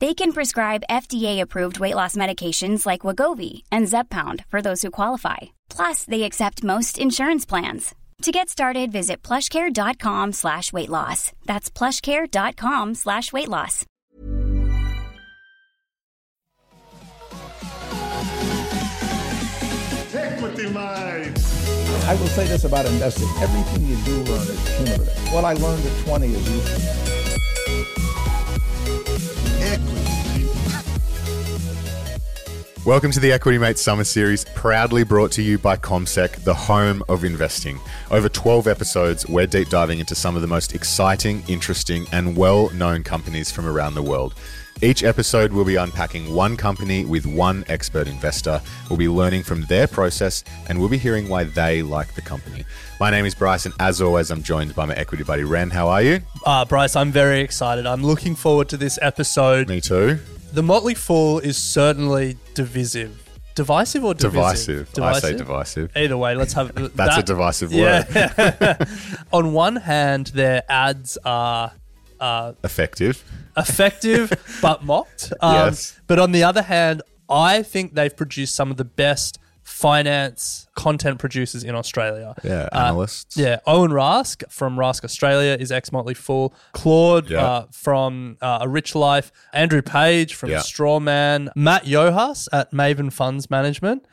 [0.00, 5.38] They can prescribe FDA-approved weight loss medications like Wegovy and Zepbound for those who qualify.
[5.70, 7.94] Plus, they accept most insurance plans.
[8.22, 11.32] To get started, visit plushcare.com slash weight loss.
[11.46, 13.84] That's plushcare.com slash weight loss.
[22.06, 23.28] I will say this about investing.
[23.40, 25.32] Everything you do learn is cumulative.
[25.32, 27.13] What I learned at 20 is useful.
[32.86, 37.02] Welcome to the Equity Mates Summer Series, proudly brought to you by CommSec, the home
[37.08, 37.80] of investing.
[38.10, 42.68] Over 12 episodes, we're deep diving into some of the most exciting, interesting, and well
[42.74, 44.34] known companies from around the world.
[44.82, 48.60] Each episode, we'll be unpacking one company with one expert investor.
[48.90, 52.66] We'll be learning from their process and we'll be hearing why they like the company.
[53.00, 55.70] My name is Bryce, and as always, I'm joined by my equity buddy Ren.
[55.70, 56.20] How are you?
[56.44, 57.86] Uh, Bryce, I'm very excited.
[57.86, 59.70] I'm looking forward to this episode.
[59.70, 60.18] Me too.
[60.54, 63.20] The Motley Fool is certainly divisive.
[63.56, 64.92] Divisive or divisive?
[64.92, 65.24] Divisive.
[65.24, 65.96] I say divisive.
[65.96, 68.06] Either way, let's have That's a divisive word.
[68.14, 68.76] Yeah.
[69.32, 71.72] On one hand, their ads are
[72.62, 73.24] Effective.
[73.56, 75.32] effective but mocked.
[75.40, 76.00] Um, Yes.
[76.06, 81.18] But on the other hand, I think they've produced some of the best finance content
[81.18, 82.34] producers in Australia.
[82.44, 83.36] Yeah, Uh, analysts.
[83.36, 86.54] yeah, Owen Rask from Rask Australia is ex Motley Fool.
[86.72, 87.44] Claude Yeah.
[87.44, 89.32] uh, from uh, A Rich Life.
[89.52, 90.58] Andrew Page from Yeah.
[90.58, 91.48] Strawman.
[91.56, 94.04] Matt Joass at Maven Funds Management.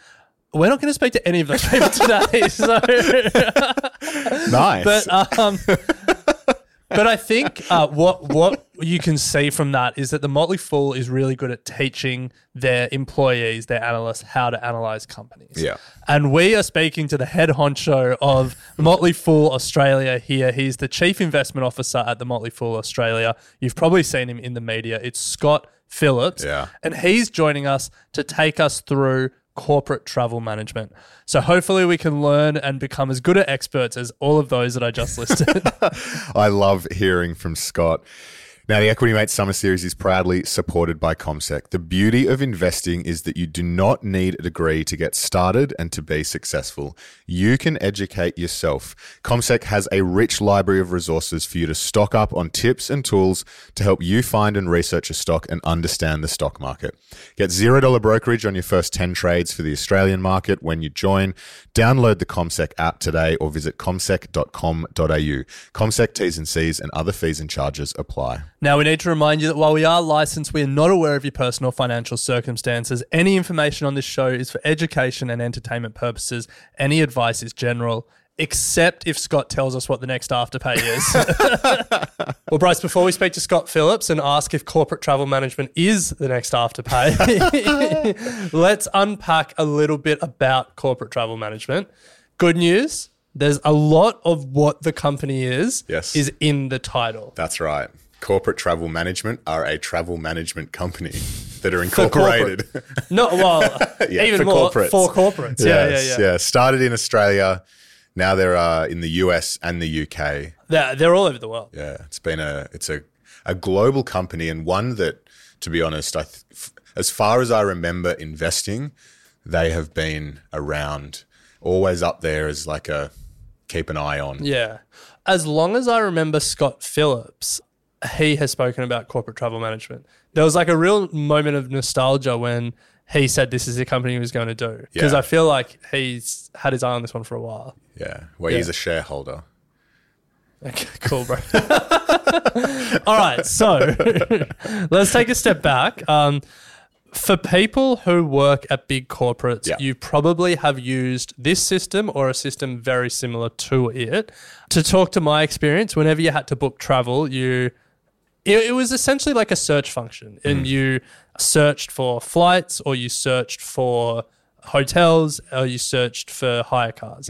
[0.53, 2.47] We're not going to speak to any of those people today.
[2.49, 2.79] So.
[4.49, 4.83] Nice.
[4.83, 5.57] But um,
[6.95, 10.57] but I think uh, what what you can see from that is that the Motley
[10.57, 15.55] Fool is really good at teaching their employees, their analysts, how to analyze companies.
[15.57, 15.77] Yeah.
[16.07, 20.51] And we are speaking to the head honcho of Motley Fool Australia here.
[20.51, 23.35] He's the chief investment officer at the Motley Fool Australia.
[23.59, 24.99] You've probably seen him in the media.
[25.01, 26.43] It's Scott Phillips.
[26.43, 26.67] Yeah.
[26.81, 29.29] And he's joining us to take us through
[29.61, 30.91] corporate travel management.
[31.27, 34.73] So hopefully we can learn and become as good at experts as all of those
[34.73, 35.61] that I just listed.
[36.35, 38.01] I love hearing from Scott.
[38.69, 41.71] Now, the Equity Mates Summer Series is proudly supported by CommSec.
[41.71, 45.73] The beauty of investing is that you do not need a degree to get started
[45.79, 46.95] and to be successful.
[47.25, 49.19] You can educate yourself.
[49.23, 53.03] CommSec has a rich library of resources for you to stock up on tips and
[53.03, 56.95] tools to help you find and research a stock and understand the stock market.
[57.35, 61.33] Get $0 brokerage on your first 10 trades for the Australian market when you join.
[61.73, 64.85] Download the CommSec app today or visit commsec.com.au.
[65.73, 68.43] CommSec T's and C's and other fees and charges apply.
[68.63, 71.15] Now, we need to remind you that while we are licensed, we are not aware
[71.15, 73.03] of your personal financial circumstances.
[73.11, 76.47] Any information on this show is for education and entertainment purposes.
[76.77, 78.07] Any advice is general,
[78.37, 82.37] except if Scott tells us what the next afterpay is.
[82.51, 86.11] well, Bryce, before we speak to Scott Phillips and ask if corporate travel management is
[86.11, 87.17] the next afterpay,
[88.53, 91.89] let's unpack a little bit about corporate travel management.
[92.37, 93.09] Good news.
[93.33, 96.15] There's a lot of what the company is Yes.
[96.15, 97.33] is in the title.
[97.35, 97.89] That's right.
[98.21, 101.11] Corporate Travel Management are a travel management company
[101.61, 102.69] that are incorporated.
[103.09, 103.61] No, well,
[104.09, 104.89] Yeah, even for more corporates.
[104.91, 105.59] for corporates.
[105.59, 107.63] Yeah, Yes, yeah, yeah, Started in Australia.
[108.15, 110.53] Now they're uh, in the US and the UK.
[110.67, 111.69] They're, they're all over the world.
[111.73, 113.01] Yeah, it's been a it's a
[113.45, 115.27] a global company and one that,
[115.61, 118.91] to be honest, I th- f- as far as I remember investing,
[119.45, 121.23] they have been around,
[121.61, 123.11] always up there as like a
[123.67, 124.43] keep an eye on.
[124.43, 124.79] Yeah.
[125.25, 127.61] As long as I remember Scott Phillips,
[128.17, 130.05] he has spoken about corporate travel management.
[130.33, 132.73] There was like a real moment of nostalgia when
[133.11, 134.85] he said this is the company he was going to do.
[134.93, 135.19] Because Yeah.
[135.19, 137.75] I feel like he's had his eye on this one for a while.
[137.99, 138.57] Yeah, where Yeah.
[138.57, 139.43] he's a shareholder.
[140.65, 141.37] Okay, cool, bro.
[143.07, 143.95] All right, so
[144.91, 146.07] let's take a step back.
[146.09, 146.41] Um,
[147.13, 149.75] For people who work at big corporates, Yeah.
[149.79, 154.31] you probably have used this system or a system very similar to it.
[154.69, 157.71] To talk to my experience, whenever you had to book travel, you
[158.45, 161.01] it, it was essentially like a search function, and you
[161.37, 164.23] searched for flights, or you searched for
[164.63, 167.29] hotels, or you searched for hire cars.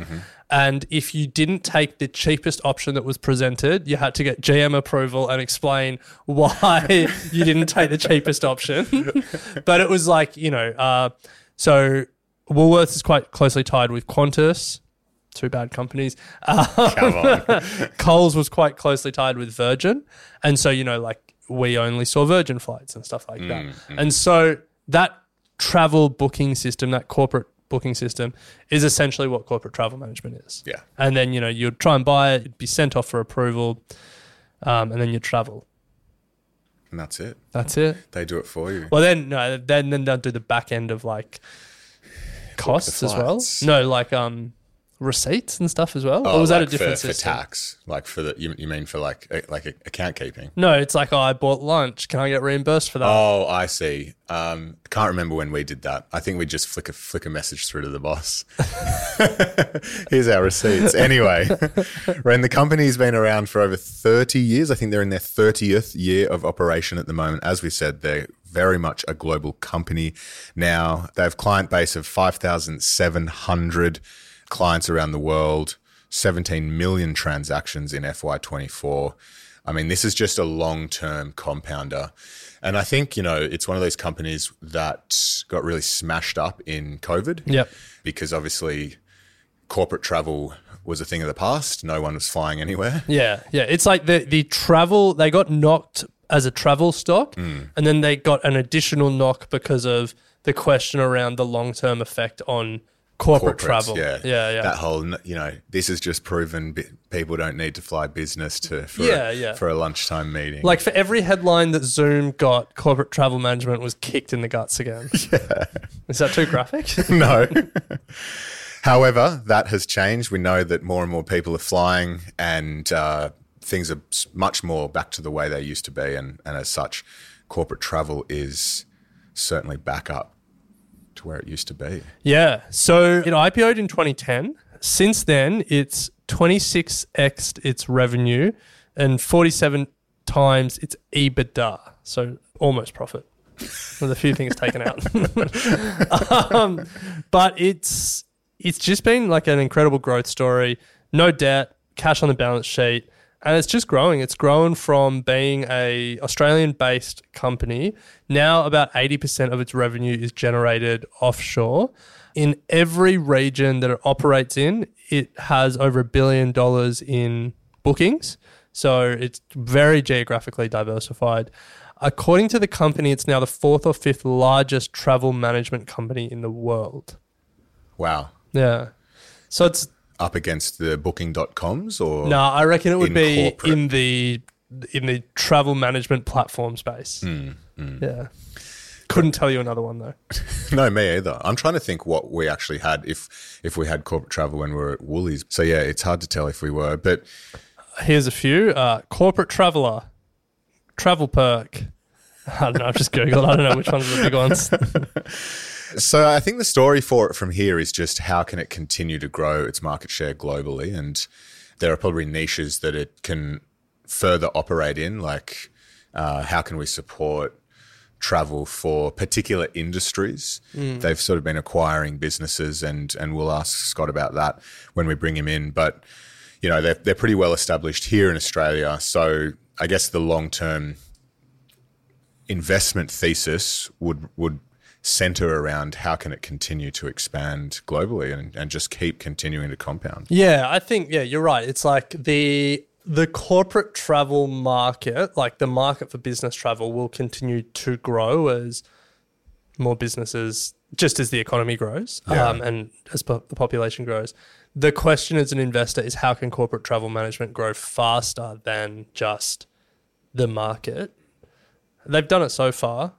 [0.50, 4.42] And if you didn't take the cheapest option that was presented, you had to get
[4.42, 9.24] GM approval and explain why you didn't take the cheapest option.
[9.66, 11.10] but it was like you know, uh,
[11.56, 12.06] so
[12.50, 14.82] Woolworths is quite closely tied with Qantas.
[15.34, 16.16] Two bad companies.
[16.44, 17.62] Um, Come on.
[17.98, 20.04] Coles was quite closely tied with Virgin.
[20.44, 23.74] And so, you know, like we only saw Virgin flights and stuff like that.
[23.90, 24.58] And so
[24.88, 25.18] that
[25.58, 28.34] travel booking system, that corporate booking system,
[28.70, 30.64] is essentially what corporate travel management is.
[30.66, 30.82] Yeah.
[30.98, 33.82] And then, you know, you'd try and buy it, it'd be sent off for approval,
[34.64, 35.66] um, and then you'd travel.
[36.90, 37.38] And that's it.
[37.52, 38.12] That's it.
[38.12, 38.88] They do it for you.
[38.92, 41.40] Well, then, no, then, then they'll do the back end of like
[42.58, 43.40] costs as well.
[43.64, 44.54] No, like um,
[45.02, 46.22] receipts and stuff as well.
[46.26, 47.78] Oh, or was that a different for, for tax?
[47.88, 50.52] Like for the you, you mean for like uh, like account keeping?
[50.56, 52.08] No, it's like, oh, I bought lunch.
[52.08, 53.08] Can I get reimbursed for that?
[53.08, 54.14] Oh, I see.
[54.30, 56.08] Um, can't remember when we did that.
[56.14, 58.46] I think we just flick a flick a message through to the boss.
[60.10, 60.94] Here's our receipts.
[60.94, 61.50] Anyway,
[62.24, 64.70] Ren, the company's been around for over 30 years.
[64.70, 67.44] I think they're in their 30th year of operation at the moment.
[67.44, 70.14] As we said, they're very much a global company
[70.56, 71.08] now.
[71.16, 74.00] They have client base of 5,700
[74.52, 75.78] clients around the world,
[76.10, 79.16] 17 million transactions in FY24.
[79.66, 82.12] I mean, this is just a long term compounder.
[82.62, 85.18] And I think, you know, it's one of those companies that
[85.48, 87.42] got really smashed up in COVID.
[87.46, 87.72] Yep.
[88.04, 88.98] Because obviously
[89.68, 90.54] corporate travel
[90.84, 91.84] was a thing of the past.
[91.84, 93.04] No one was flying anywhere.
[93.08, 93.64] Yeah, yeah.
[93.68, 97.60] It's like the the travel they got knocked as a travel stock, Hmm.
[97.78, 102.02] and then they got an additional knock because of the question around the long term
[102.02, 102.82] effect on
[103.22, 103.98] corporate travel.
[103.98, 104.18] Yeah.
[104.24, 104.62] yeah, yeah.
[104.64, 106.76] That whole, you know, this is just proven
[107.12, 109.54] people don't need to fly business to for, Yeah, a, yeah.
[109.54, 110.64] for a lunchtime meeting.
[110.64, 114.80] like for every headline that Zoom got, corporate travel management was kicked in the guts
[114.80, 115.10] again.
[115.32, 115.66] Yeah.
[116.08, 116.88] Is that too graphic?
[117.10, 117.48] no.
[118.82, 120.32] However, that has changed.
[120.32, 123.30] We know that more and more people are flying and uh,
[123.62, 124.02] things are
[124.34, 126.16] much more back to the way they used to be.
[126.16, 127.06] And, and as such,
[127.48, 128.86] corporate travel is
[129.34, 130.31] certainly back up
[131.22, 132.04] to where it used to be.
[132.24, 132.62] Yeah.
[132.70, 134.56] So it IPO'd in 2010.
[134.80, 138.52] Since then, it's 26x its revenue
[138.96, 139.88] and 47
[140.26, 141.80] times its EBITDA.
[142.04, 143.26] So almost profit
[143.60, 146.52] with a few things taken out.
[146.54, 146.86] um,
[147.30, 148.24] but it's
[148.60, 150.78] it's just been like an incredible growth story.
[151.14, 153.10] No debt, cash on the balance sheet,
[153.44, 154.20] and it's just growing.
[154.20, 157.94] It's grown from being a Australian based company.
[158.30, 161.92] Now about 80% of its revenue is generated offshore.
[162.36, 167.54] In every region that it operates in, it has over a billion dollars in
[167.84, 168.38] bookings.
[168.72, 171.52] So it's very geographically diversified.
[171.98, 176.42] According to the company, it's now the fourth or fifth largest travel management company in
[176.42, 177.18] the world.
[177.98, 178.30] Wow.
[178.54, 178.90] Yeah.
[179.50, 179.88] So it's
[180.22, 183.72] Up against the booking.coms or no, I reckon it would in be corporate?
[183.74, 184.42] in the
[184.94, 187.22] in the travel management platform space.
[187.22, 187.50] Hmm,
[188.02, 188.28] Yeah.
[189.10, 190.14] Couldn't tell you another one though.
[190.72, 191.38] No, me either.
[191.44, 194.70] I'm trying to think what we actually had if if we had corporate travel when
[194.70, 195.44] we were at Woolies.
[195.50, 197.24] So yeah, it's hard to tell if we were, but
[198.04, 198.70] Here's a few.
[198.70, 200.04] Uh, corporate traveler,
[200.98, 201.88] TravelPerk.
[202.48, 202.86] I don't know.
[202.86, 203.46] I've just googled.
[203.48, 204.70] I don't know which ones are the big ones.
[205.98, 209.20] So I think the story for it from here is just how can it continue
[209.20, 211.26] to grow its market share globally, and
[211.80, 213.62] there are probably niches that it can
[214.08, 215.72] further operate in, like
[216.14, 217.58] uh, how can we support
[218.20, 220.62] travel for particular industries.
[221.00, 224.62] They've sort of been acquiring businesses, and and we'll ask Scott about that
[224.94, 225.72] when we bring him in.
[225.72, 226.04] But
[226.62, 230.50] you know they're they're pretty well established here in Australia, so I guess the long
[230.50, 230.96] term
[232.48, 234.60] investment thesis would would
[235.02, 239.76] center around how can it continue to expand globally and, and just keep continuing to
[239.76, 240.28] compound.
[240.30, 241.68] Yeah, I think yeah, you're right.
[241.68, 247.64] It's like the the corporate travel market, like the market for business travel will continue
[247.64, 248.84] to grow as
[249.80, 252.50] more businesses just as the economy grows Yeah.
[252.50, 254.34] um, and as po- the population grows.
[254.76, 259.66] The question as an investor is how can corporate travel management grow faster than just
[260.34, 261.14] the market?
[262.06, 263.14] They've done it so far.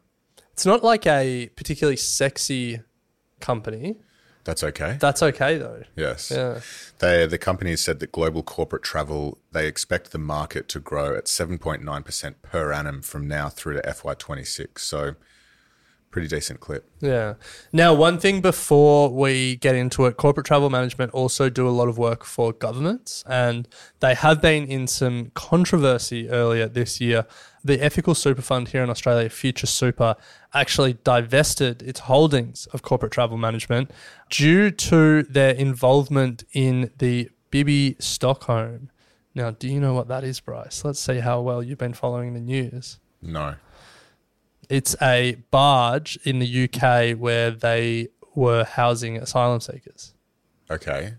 [0.53, 2.81] It's not like a particularly sexy
[3.41, 3.97] company.
[4.45, 4.97] That's okay.
[4.99, 5.83] That's okay though.
[5.97, 6.31] yes.
[6.35, 6.61] Yeah.
[6.99, 11.17] They, the company has said that global corporate travel, they expect the market to grow
[11.17, 14.81] at 7.9% per annum from now through to FY26.
[14.81, 15.15] So
[16.13, 16.89] pretty decent clip.
[17.01, 17.35] Yeah.
[17.73, 21.89] Now, one thing before we get into it, corporate travel management also do a lot
[21.89, 23.67] of work for governments, and
[24.01, 27.27] they have been in some controversy earlier this year.
[27.65, 30.17] The ethical super fund here in Australia, Future Super,
[30.53, 33.91] actually divested its holdings of corporate travel management
[34.31, 38.91] due to their involvement in the Bibby Stockholm.
[39.35, 40.85] Now, do you know what that is, Bryce?
[40.85, 42.99] Let's see how well you've been following the news.
[43.21, 43.55] No.
[44.69, 50.15] It's a barge in the UK where they were housing asylum seekers.
[50.71, 51.15] Okay.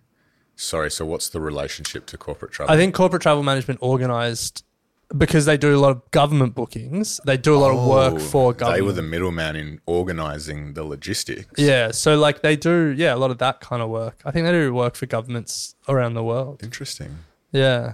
[0.55, 2.73] Sorry, so what's the relationship to corporate travel?
[2.73, 4.63] I think corporate travel management organized
[5.17, 7.19] because they do a lot of government bookings.
[7.25, 8.77] They do a lot of work Oh, for government.
[8.77, 11.59] They were the middleman in organizing the logistics.
[11.61, 14.21] yeah, so like they do, yeah, a lot of that kind of work.
[14.25, 16.61] I think they do work for governments around the world.
[16.63, 17.19] Interesting.
[17.51, 17.93] Yeah.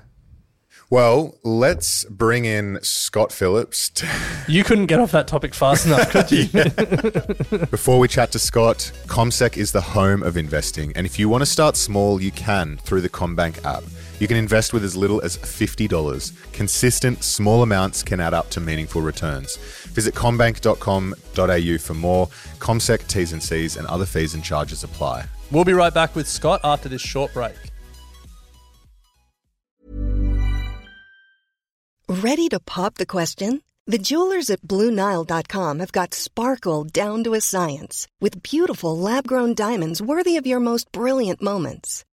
[0.92, 3.90] Well, let's bring in Scott Phillips.
[3.92, 4.08] To,
[4.48, 6.48] You couldn't get off that topic fast enough, could you?
[7.68, 10.92] before we chat to Scott, CommSec is the home of investing.
[10.96, 13.84] And if you want to start small, you can through the CommBank app.
[14.20, 16.32] You can invest with as little as $50.
[16.54, 19.56] Consistent, small amounts can add up to meaningful returns.
[19.96, 22.28] Visit commbank.com.au for more.
[22.60, 25.26] CommSec T's and C's and other fees and charges apply.
[25.52, 27.56] we'll be right back with Scott after this short break.
[32.10, 33.62] Ready to pop the question?
[33.86, 39.54] The jewelers at BlueNile.com have got sparkle down to a science with beautiful lab grown
[39.54, 42.04] diamonds worthy of your most brilliant moments.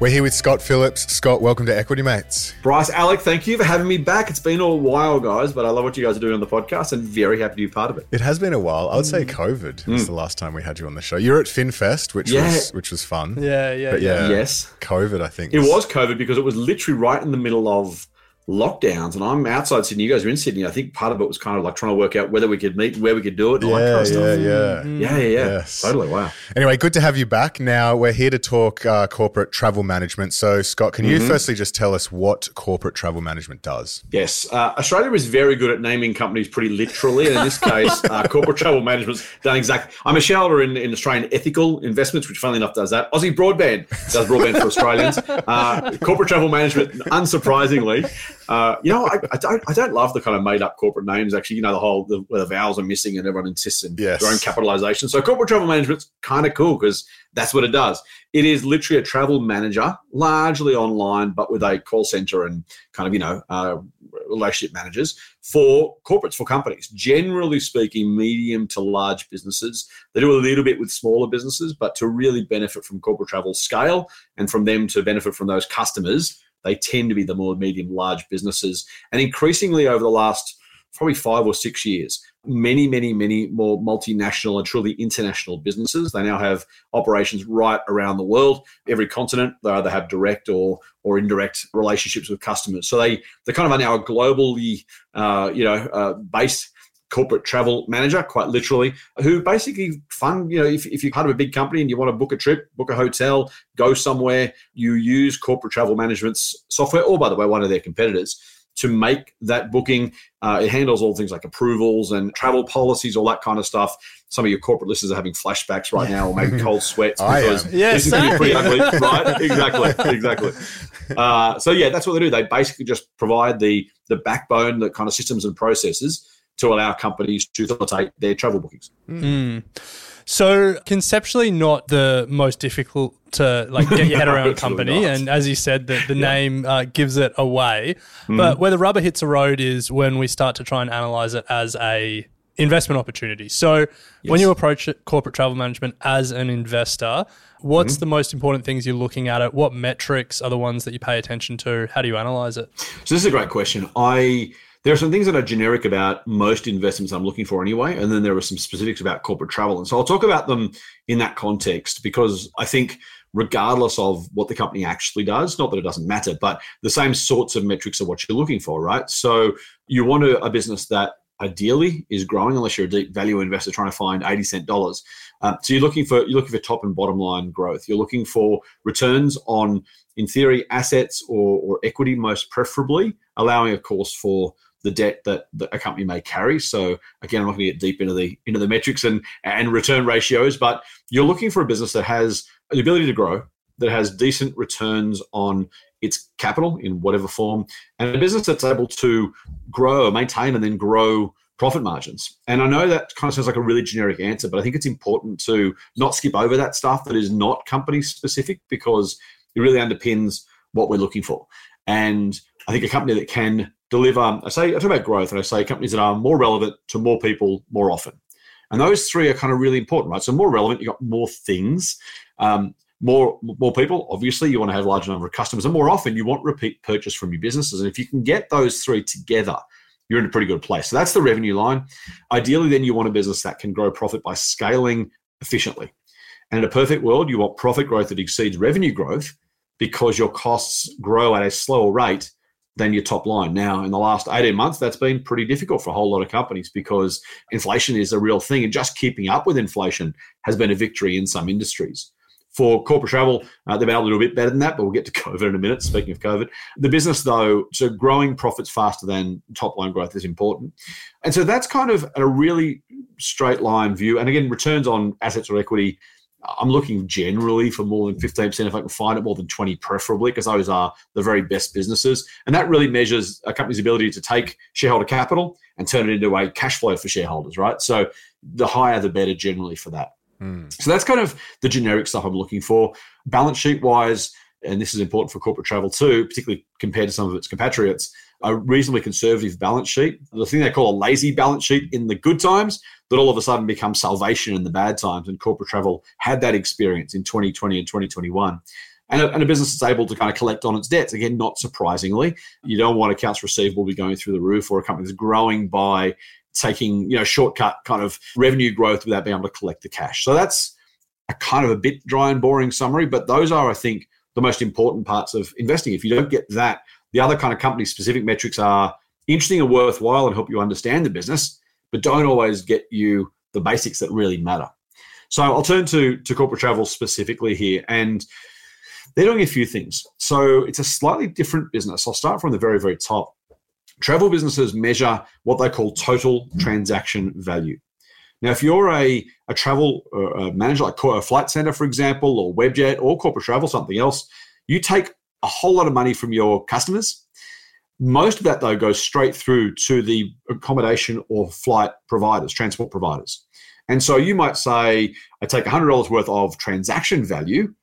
[0.00, 1.12] We're here with Scott Phillips.
[1.12, 2.54] Scott, welcome to Equity Mates.
[2.62, 4.30] Bryce, Alec, thank you for having me back.
[4.30, 6.46] It's been a while, guys, but I love what you guys are doing on the
[6.46, 8.06] podcast and very happy to be part of it.
[8.12, 8.90] It has been a while.
[8.90, 11.16] I would say COVID was the last time we had you on the show.
[11.16, 12.34] You're at FinFest, which Mm.
[12.34, 12.44] Yeah.
[12.54, 13.38] was which was fun.
[13.40, 14.72] Yeah, yeah, But yeah, Yes.
[14.80, 15.20] COVID.
[15.20, 18.06] I think It was COVID because it was literally right in the middle of
[18.48, 20.04] lockdowns, and I'm outside Sydney.
[20.04, 20.64] You guys are in Sydney.
[20.66, 22.56] I think part of it was kind of like trying to work out whether we
[22.56, 24.22] could meet, where we could do it, and all that Yeah, kind of stuff.
[24.22, 24.82] yeah, yeah.
[24.84, 25.46] Yeah, yeah, yeah.
[25.58, 25.82] Yes.
[25.82, 26.08] Totally.
[26.08, 26.32] Wow.
[26.56, 27.60] Anyway, good to have you back.
[27.60, 30.32] Now we're here to talk uh, corporate travel management.
[30.32, 34.02] So, Scott, can you firstly just tell us what corporate travel management does?
[34.10, 38.02] Yes, uh, Australia is very good at naming companies pretty literally, and in this case,
[38.04, 39.94] uh, corporate travel management's done exactly.
[40.06, 43.12] I'm a shareholder in, in Australian Ethical Investments, which, funnily enough, does that.
[43.12, 45.18] Aussie Broadband does broadband for Australians.
[45.18, 48.08] Uh, corporate travel management, unsurprisingly,
[48.48, 51.04] uh, you know, I, I don't, I don't love the kind of made up corporate
[51.06, 51.34] names.
[51.34, 53.94] Actually, you know, the whole the, where the vowels are missing and everyone insists in
[53.98, 54.20] Yes.
[54.22, 55.08] their own capitalization.
[55.08, 58.02] So, corporate travel management's kind of cool because that's what it does.
[58.32, 63.06] It is literally a travel manager, largely online, but with a call center and kind
[63.06, 63.76] of, you know, uh,
[64.28, 66.88] relationship managers for corporates, for companies.
[66.88, 69.88] Generally speaking, medium to large businesses.
[70.14, 73.54] They do a little bit with smaller businesses, but to really benefit from corporate travel
[73.54, 77.56] scale and from them to benefit from those customers, they tend to be the more
[77.56, 78.86] medium large businesses.
[79.10, 80.56] And increasingly over the last
[80.94, 86.12] probably five or six years, many, many, many more multinational and truly international businesses.
[86.12, 89.54] They now have operations right around the world, every continent.
[89.62, 92.88] They either have direct or or indirect relationships with customers.
[92.88, 94.84] So they they kind of are now globally,
[95.14, 96.70] uh, you know, uh, based
[97.10, 101.32] corporate travel manager, quite literally, who basically fund, you know, if, if you're part of
[101.32, 104.52] a big company and you want to book a trip, book a hotel, go somewhere,
[104.74, 108.40] you use corporate travel management's software, or by the way, one of their competitors,
[108.76, 110.12] to make that booking.
[110.40, 113.96] Uh, it handles all things like approvals and travel policies, all that kind of stuff.
[114.28, 117.40] Some of your corporate listeners are having flashbacks right now, or maybe cold sweats I
[117.40, 117.72] because am.
[117.72, 119.40] Yeah, this is going to be pretty ugly, right?
[119.40, 120.52] Exactly, exactly.
[121.16, 122.28] Uh, so yeah, that's what they do.
[122.28, 126.92] They basically just provide the the backbone, the kind of systems and processes to allow
[126.92, 128.90] companies to facilitate their travel bookings.
[129.08, 129.62] Mm.
[130.24, 135.10] So conceptually, not the most difficult to like get your head around company, not.
[135.10, 136.32] and as you said, the, the Yeah.
[136.34, 137.96] name uh, gives it away.
[138.26, 138.36] Mm.
[138.36, 141.32] But where the rubber hits the road is when we start to try and analyze
[141.34, 142.26] it as a
[142.58, 143.48] investment opportunity.
[143.48, 143.86] So,
[144.24, 147.24] when you approach it- corporate travel management as an investor,
[147.60, 148.00] what's Mm-hmm.
[148.00, 149.40] the most important things you're looking at?
[149.40, 151.88] It what metrics are the ones that you pay attention to?
[151.94, 152.68] How do you analyze it?
[153.04, 153.88] So this is a great question.
[153.96, 154.52] I
[154.88, 158.10] there are some things that are generic about most investments I'm looking for anyway, and
[158.10, 159.76] then there are some specifics about corporate travel.
[159.76, 160.72] And so I'll talk about them
[161.08, 162.98] in that context because I think
[163.34, 167.12] regardless of what the company actually does, not that it doesn't matter, but the same
[167.12, 169.10] sorts of metrics are what you're looking for, right?
[169.10, 169.52] So
[169.88, 173.70] you want a, a business that ideally is growing unless you're a deep value investor
[173.70, 175.04] trying to find 80 cent dollars.
[175.42, 177.84] Um, so you're looking for you're looking for top and bottom line growth.
[177.88, 179.84] You're looking for returns on,
[180.16, 184.54] in theory, assets or, or equity, most preferably, allowing, of course, for
[184.84, 186.60] the debt that, that a company may carry.
[186.60, 189.72] So again, I'm not going to get deep into the into the metrics and and
[189.72, 193.42] return ratios, but you're looking for a business that has the ability to grow,
[193.78, 195.68] that has decent returns on
[196.00, 197.66] its capital in whatever form,
[197.98, 199.32] and a business that's able to
[199.70, 202.38] grow, maintain, and then grow profit margins.
[202.46, 204.76] And I know that kind of sounds like a really generic answer, but I think
[204.76, 209.18] it's important to not skip over that stuff that is not company specific because
[209.56, 211.48] it really underpins what we're looking for.
[211.88, 215.38] And I think a company that can deliver, I say, I talk about growth, and
[215.38, 218.12] I say companies that are more relevant to more people more often.
[218.70, 220.22] And those three are kind of really important, right?
[220.22, 221.98] So more relevant, you've got more things,
[222.38, 224.08] um, more more people.
[224.10, 226.44] Obviously, you want to have a larger number of customers, and more often, you want
[226.44, 227.80] repeat purchase from your businesses.
[227.80, 229.56] And if you can get those three together,
[230.08, 230.88] you're in a pretty good place.
[230.88, 231.86] So that's the revenue line.
[232.32, 235.92] Ideally, then you want a business that can grow profit by scaling efficiently.
[236.50, 239.36] And in a perfect world, you want profit growth that exceeds revenue growth
[239.78, 242.30] because your costs grow at a slower rate
[242.78, 243.52] than your top line.
[243.52, 246.28] Now, in the last 18 months, that's been pretty difficult for a whole lot of
[246.28, 247.20] companies because
[247.50, 248.64] inflation is a real thing.
[248.64, 252.12] And just keeping up with inflation has been a victory in some industries.
[252.52, 255.12] For corporate travel, uh, they've been a bit better than that, but we'll get to
[255.20, 255.82] COVID in a minute.
[255.82, 260.24] Speaking of COVID, the business, though, so growing profits faster than top line growth is
[260.24, 260.72] important.
[261.24, 262.82] And so that's kind of a really
[263.18, 264.18] straight line view.
[264.18, 265.98] And again, returns on assets or equity
[266.44, 269.76] I'm looking generally for more than 15% if I can find it, more than 20
[269.76, 272.28] preferably, because those are the very best businesses.
[272.46, 276.36] And that really measures a company's ability to take shareholder capital and turn it into
[276.36, 277.80] a cash flow for shareholders, right?
[277.80, 278.10] So
[278.42, 280.12] the higher the better generally for that.
[280.38, 280.68] Hmm.
[280.70, 282.94] So that's kind of the generic stuff I'm looking for.
[283.26, 284.32] Balance sheet wise,
[284.64, 288.14] and this is important for corporate travel too, particularly compared to some of its compatriots,
[288.42, 290.20] a reasonably conservative balance sheet.
[290.32, 293.36] The thing they call a lazy balance sheet in the good times that all of
[293.36, 295.28] a sudden becomes salvation in the bad times.
[295.28, 298.60] And corporate travel had that experience in 2020 and 2021.
[299.10, 301.14] And a, and a business that's able to kind of collect on its debts.
[301.14, 304.82] Again, not surprisingly, you don't want accounts receivable be going through the roof or a
[304.82, 306.14] company that's growing by
[306.54, 310.24] taking, you know, shortcut kind of revenue growth without being able to collect the cash.
[310.24, 310.76] So that's
[311.30, 314.42] a kind of a bit dry and boring summary, but those are, I think, the
[314.42, 315.94] most important parts of investing.
[315.94, 318.94] If you don't get that, the other kind of company specific metrics are
[319.26, 321.58] interesting and worthwhile and help you understand the business,
[321.92, 324.68] but don't always get you the basics that really matter.
[325.30, 327.84] So I'll turn to, to corporate travel specifically here.
[327.88, 328.24] And
[329.14, 330.04] they're doing a few things.
[330.18, 332.06] So it's a slightly different business.
[332.06, 333.34] I'll start from the very, very top.
[334.00, 337.78] Travel businesses measure what they call total transaction value.
[338.40, 342.38] Now, if you're a, a travel uh, uh, manager like a Flight Centre, for example,
[342.38, 344.28] or Webjet or corporate travel, something else,
[344.68, 345.10] you take
[345.42, 347.26] a whole lot of money from your customers.
[348.00, 353.44] Most of that, though, goes straight through to the accommodation or flight providers, transport providers.
[353.88, 357.74] And so you might say, I take $100 worth of transaction value,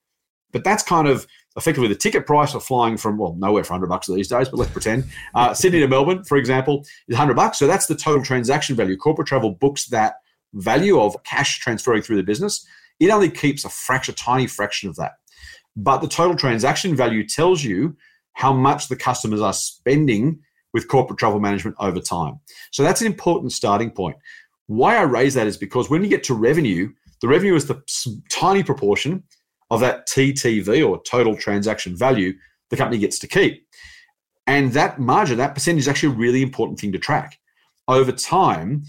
[0.52, 3.88] but that's kind of effectively the ticket price of flying from, well, nowhere for 100
[3.88, 5.06] bucks these days, but let's pretend.
[5.34, 7.58] Uh, Sydney to Melbourne, for example, is 100 bucks.
[7.58, 8.96] So that's the total transaction value.
[8.98, 10.16] Corporate travel books that
[10.54, 12.66] value of cash transferring through the business.
[13.00, 15.14] It only keeps a fraction, a tiny fraction of that.
[15.76, 17.98] But the total transaction value tells you
[18.36, 20.40] how much the customers are spending
[20.74, 22.40] with corporate travel management over time.
[22.72, 24.18] So that's an important starting point.
[24.68, 27.82] Why I raise that is because when you get to revenue, the revenue is the
[28.30, 29.24] tiny proportion
[29.72, 32.34] of that TTV or total transaction value
[32.70, 33.66] the company gets to keep.
[34.48, 37.40] And that margin, that percentage is actually a really important thing to track.
[37.88, 38.84] Over time,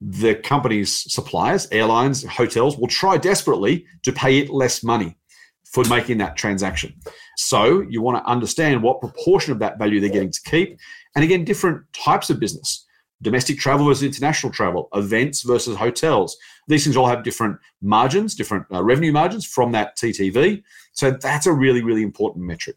[0.00, 5.16] the company's suppliers, airlines, hotels will try desperately to pay it less money
[5.74, 6.94] for making that transaction.
[7.36, 10.78] So you want to understand what proportion of that value they're getting to keep.
[11.16, 12.86] And again, different types of business
[13.22, 16.36] domestic travel versus international travel, events versus hotels.
[16.68, 20.62] These things all have different margins, different uh, revenue margins from that TTV.
[20.92, 22.76] So that's a really, really important metric.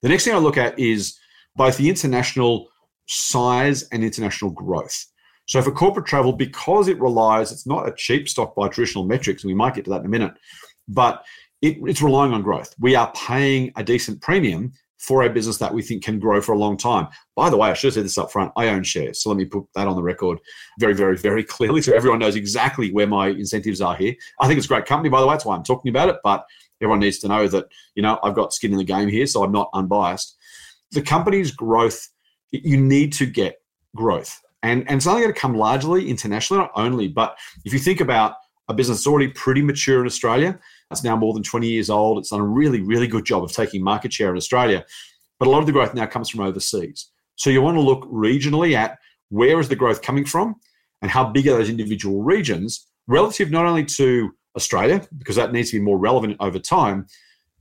[0.00, 1.18] The next thing I look at is
[1.54, 2.68] both the international
[3.06, 5.06] size and international growth.
[5.46, 9.42] So for corporate travel, because it relies, it's not a cheap stock by traditional metrics,
[9.42, 10.32] and we might get to that in a minute,
[10.88, 11.24] but
[11.62, 12.74] it, it's relying on growth.
[12.78, 16.52] We are paying a decent premium for a business that we think can grow for
[16.52, 17.08] a long time.
[17.34, 18.52] By the way, I should have said this up front.
[18.56, 19.20] I own shares.
[19.20, 20.38] So let me put that on the record
[20.78, 24.14] very, very, very clearly so everyone knows exactly where my incentives are here.
[24.40, 25.34] I think it's a great company, by the way.
[25.34, 26.16] That's why I'm talking about it.
[26.22, 26.44] But
[26.80, 29.42] everyone needs to know that, you know, I've got skin in the game here, so
[29.42, 30.36] I'm not unbiased.
[30.92, 32.08] The company's growth,
[32.52, 33.56] you need to get
[33.96, 34.40] growth.
[34.62, 38.00] And, and it's only going to come largely internationally, not only, but if you think
[38.00, 38.36] about
[38.68, 40.58] a business that's already pretty mature in Australia,
[40.92, 42.18] it's now more than 20 years old.
[42.18, 44.84] It's done a really, really good job of taking market share in Australia.
[45.38, 47.10] But a lot of the growth now comes from overseas.
[47.36, 48.98] So you want to look regionally at
[49.30, 50.56] where is the growth coming from
[51.00, 55.70] and how big are those individual regions relative not only to Australia, because that needs
[55.70, 57.06] to be more relevant over time,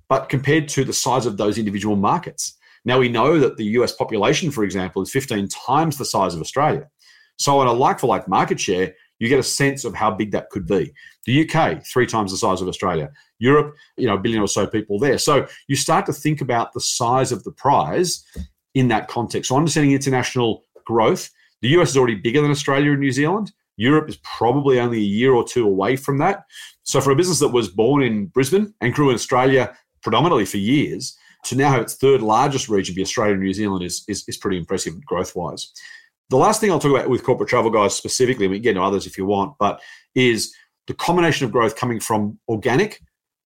[0.09, 2.57] but compared to the size of those individual markets.
[2.83, 6.41] Now we know that the US population, for example, is 15 times the size of
[6.41, 6.89] Australia.
[7.37, 10.31] So on a like for like market share, you get a sense of how big
[10.31, 10.91] that could be.
[11.27, 13.11] The UK, three times the size of Australia.
[13.37, 15.19] Europe, you know, a billion or so people there.
[15.19, 18.25] So you start to think about the size of the prize
[18.73, 19.49] in that context.
[19.49, 21.29] So understanding international growth,
[21.61, 23.51] the US is already bigger than Australia and New Zealand.
[23.77, 26.45] Europe is probably only a year or two away from that.
[26.81, 30.57] So for a business that was born in Brisbane and grew in Australia predominantly for
[30.57, 34.23] years, to now have its third largest region be Australia and New Zealand is, is,
[34.27, 35.71] is pretty impressive growth wise.
[36.31, 38.81] The last thing I'll talk about with corporate travel guys specifically, we can get into
[38.81, 39.81] others if you want, but
[40.15, 40.55] is
[40.87, 43.01] the combination of growth coming from organic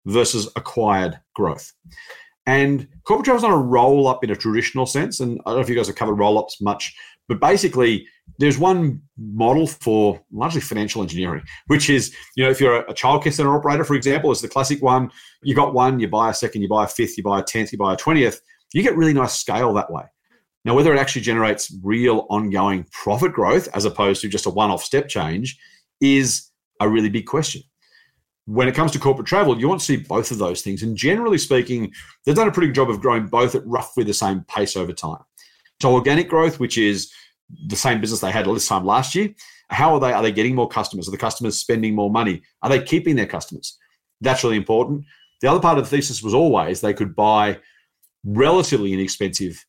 [0.07, 1.71] versus acquired growth.
[2.47, 5.21] And corporate travel is not a roll up in a traditional sense.
[5.21, 6.95] And I don't know if you guys have covered roll ups much,
[7.29, 8.07] but basically,
[8.39, 13.33] there's one model for largely financial engineering, which is, you know, if you're a childcare
[13.33, 15.11] center operator, for example, is the classic one.
[15.43, 17.73] You got one, you buy a second, you buy a fifth, you buy a tenth,
[17.73, 18.41] you buy a twentieth.
[18.73, 20.05] You get really nice scale that way.
[20.65, 24.71] Now, whether it actually generates real ongoing profit growth as opposed to just a one
[24.71, 25.59] off step change
[26.01, 27.63] is a really big question.
[28.47, 30.83] When it comes to corporate travel, you want to see both of those things.
[30.83, 31.93] And generally speaking,
[32.25, 34.93] they've done a pretty good job of growing both at roughly the same pace over
[34.93, 35.23] time.
[35.81, 37.11] So, organic growth, which is
[37.67, 39.31] the same business they had this time last year,
[39.69, 40.13] how are they?
[40.13, 41.09] Are they getting more customers?
[41.09, 42.43] Are the customers spending more money?
[42.63, 43.79] Are they keeping their customers?
[44.21, 45.05] That's really important.
[45.41, 47.59] The other part of the thesis was always they could buy
[48.25, 49.65] relatively inexpensive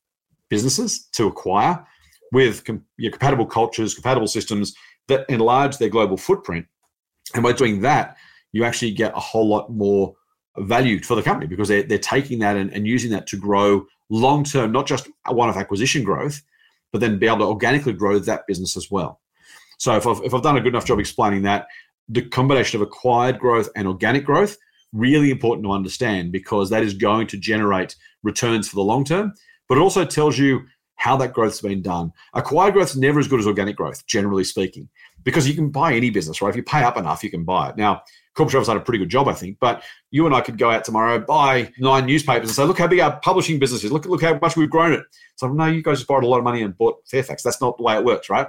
[0.51, 1.83] businesses to acquire
[2.31, 4.75] with com- you know, compatible cultures, compatible systems
[5.07, 6.67] that enlarge their global footprint.
[7.33, 8.17] And by doing that,
[8.51, 10.13] you actually get a whole lot more
[10.57, 13.85] value for the company because they're, they're taking that and, and using that to grow
[14.09, 16.41] long term, not just one of acquisition growth,
[16.91, 19.21] but then be able to organically grow that business as well.
[19.79, 21.67] So if I've, if I've done a good enough job explaining that,
[22.09, 24.57] the combination of acquired growth and organic growth,
[24.91, 29.33] really important to understand because that is going to generate returns for the long term
[29.71, 32.12] but it also tells you how that growth's been done.
[32.34, 34.89] Acquired growth is never as good as organic growth, generally speaking,
[35.23, 36.49] because you can buy any business, right?
[36.49, 37.77] If you pay up enough, you can buy it.
[37.77, 38.01] Now,
[38.36, 40.69] Corporate Travel's done a pretty good job, I think, but you and I could go
[40.69, 43.93] out tomorrow, buy nine newspapers and say, look how big our publishing business is.
[43.93, 45.05] Look, look how much we've grown it.
[45.38, 47.41] So, no, you guys just borrowed a lot of money and bought Fairfax.
[47.41, 48.47] That's not the way it works, right?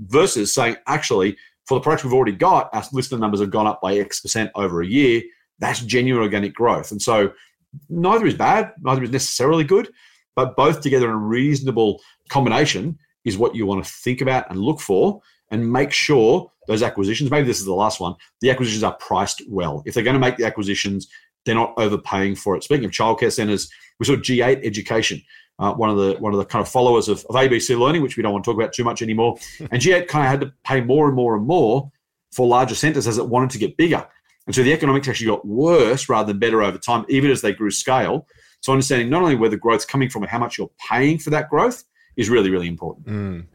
[0.00, 3.82] Versus saying, actually, for the products we've already got, our listener numbers have gone up
[3.82, 5.20] by X percent over a year.
[5.58, 6.92] That's genuine organic growth.
[6.92, 7.34] And so
[7.90, 9.90] neither is bad, neither is necessarily good
[10.34, 14.58] but both together in a reasonable combination is what you want to think about and
[14.58, 18.82] look for and make sure those acquisitions, maybe this is the last one, the acquisitions
[18.82, 19.82] are priced well.
[19.84, 21.08] If they're going to make the acquisitions,
[21.44, 22.64] they're not overpaying for it.
[22.64, 25.22] Speaking of childcare centers, we saw G8 Education,
[25.58, 28.16] uh, one of the one of the kind of followers of, of ABC Learning, which
[28.16, 29.36] we don't want to talk about too much anymore.
[29.60, 31.90] and G8 kind of had to pay more and more and more
[32.32, 34.06] for larger centers as it wanted to get bigger.
[34.46, 37.52] And so the economics actually got worse rather than better over time, even as they
[37.52, 38.26] grew scale.
[38.62, 41.30] So understanding not only where the growth's coming from and how much you're paying for
[41.30, 41.84] that growth
[42.16, 43.06] is really, really important.
[43.06, 43.46] Mm.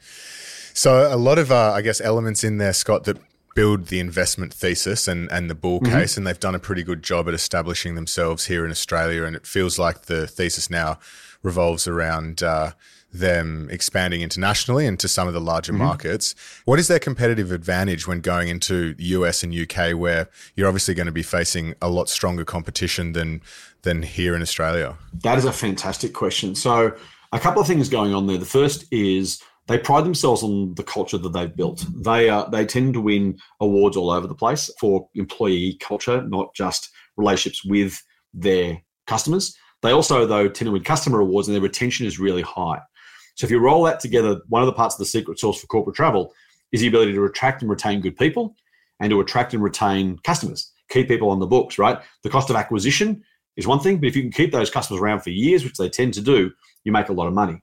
[0.74, 3.18] So a lot of, uh, I guess, elements in there, Scott, that
[3.56, 5.94] build the investment thesis and, and the bull mm-hmm.
[5.94, 9.24] case, and they've done a pretty good job at establishing themselves here in Australia.
[9.24, 11.00] And it feels like the thesis now
[11.42, 12.74] revolves around uh,
[13.20, 15.84] them expanding internationally into some of the larger mm-hmm.
[15.84, 16.36] markets.
[16.66, 20.94] What is their competitive advantage when going into the US and UK, where you're obviously
[20.94, 23.42] going to be facing a lot stronger competition than
[23.84, 24.98] than here in Australia?
[25.24, 26.56] That is a fantastic question.
[26.56, 26.96] So,
[27.32, 28.38] a couple of things going on there.
[28.38, 31.86] The first is they pride themselves on the culture that they've built.
[31.96, 36.54] They uh, they tend to win awards all over the place for employee culture, not
[36.56, 38.02] just relationships with
[38.34, 39.56] their customers.
[39.82, 42.80] They also, though, tend to win customer awards, and their retention is really high.
[43.38, 45.68] So if you roll that together, one of the parts of the secret sauce for
[45.68, 46.34] corporate travel
[46.72, 48.56] is the ability to attract and retain good people
[49.00, 52.00] and to attract and retain customers, keep people on the books, right?
[52.24, 53.24] The cost of acquisition
[53.56, 55.88] is one thing, but if you can keep those customers around for years, which they
[55.88, 56.52] tend to do,
[56.84, 57.62] you make a lot of money.